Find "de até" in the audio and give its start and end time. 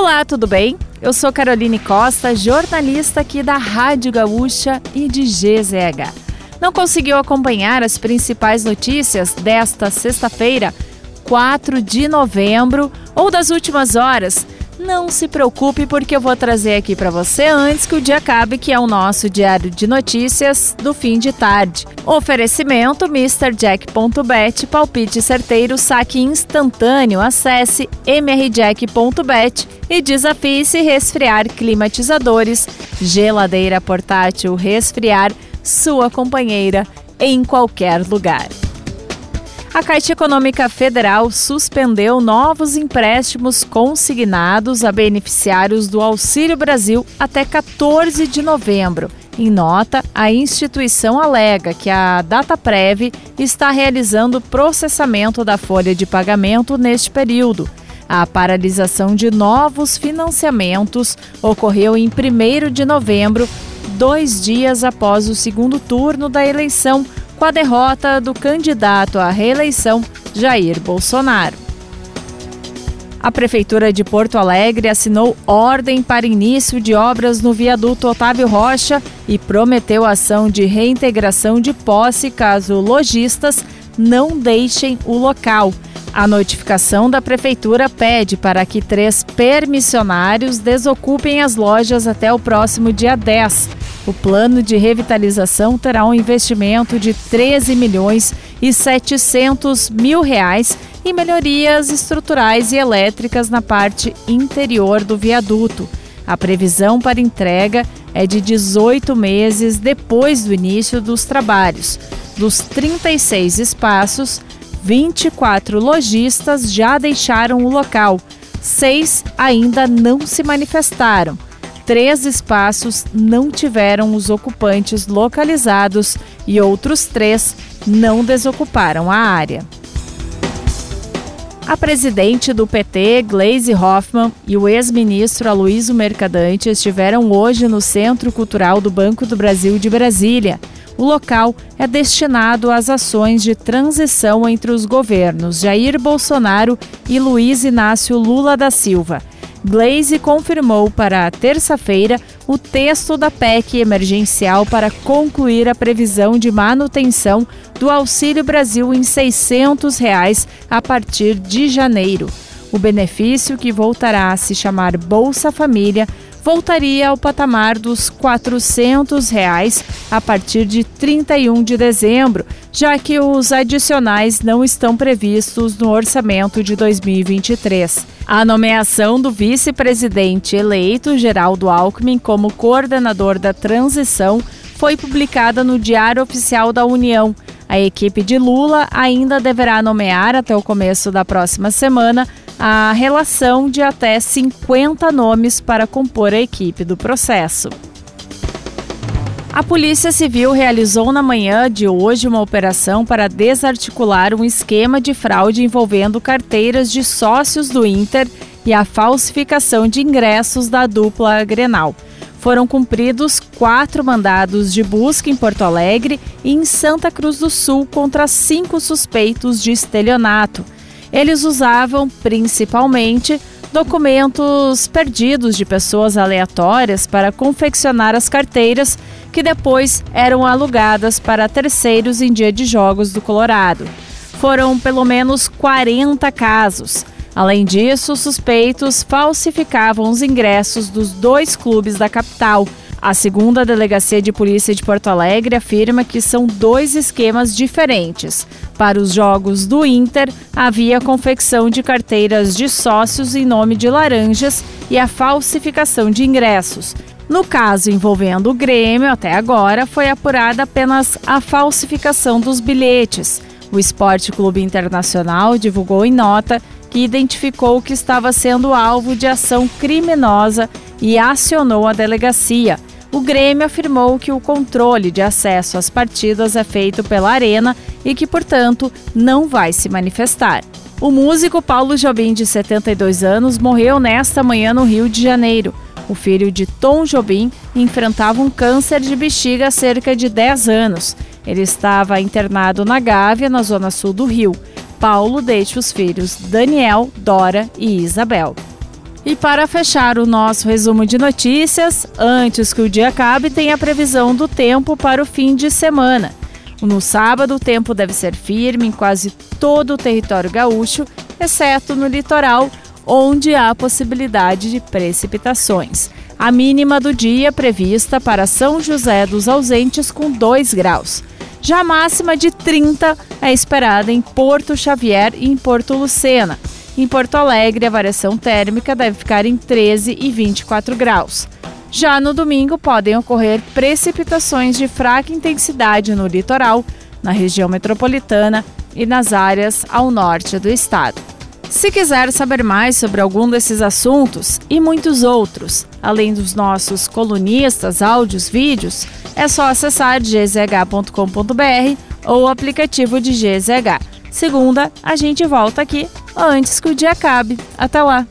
193.70-194.18